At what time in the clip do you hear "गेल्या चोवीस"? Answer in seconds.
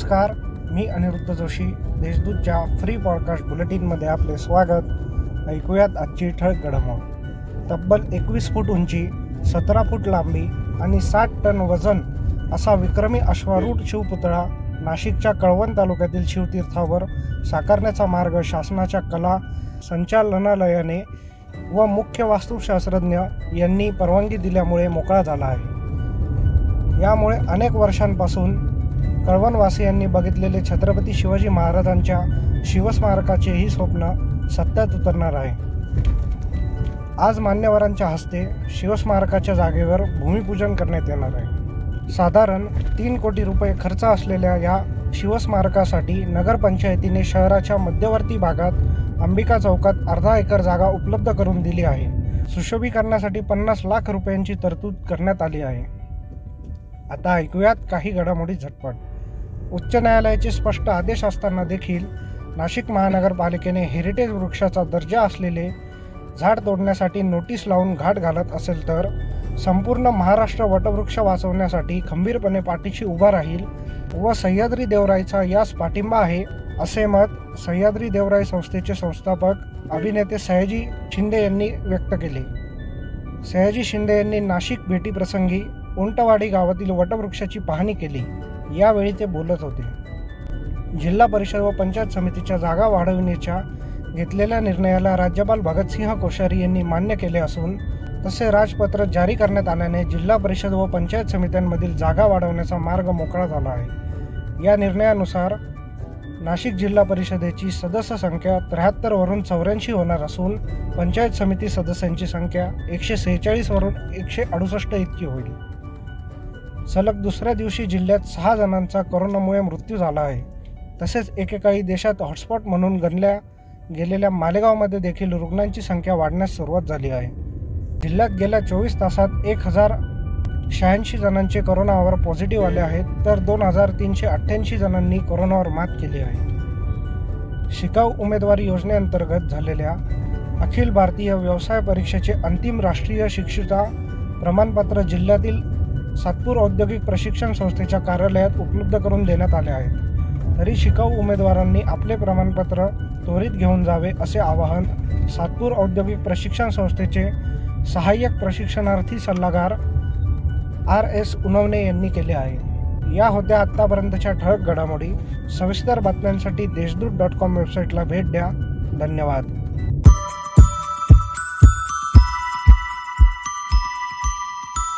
128.30-129.00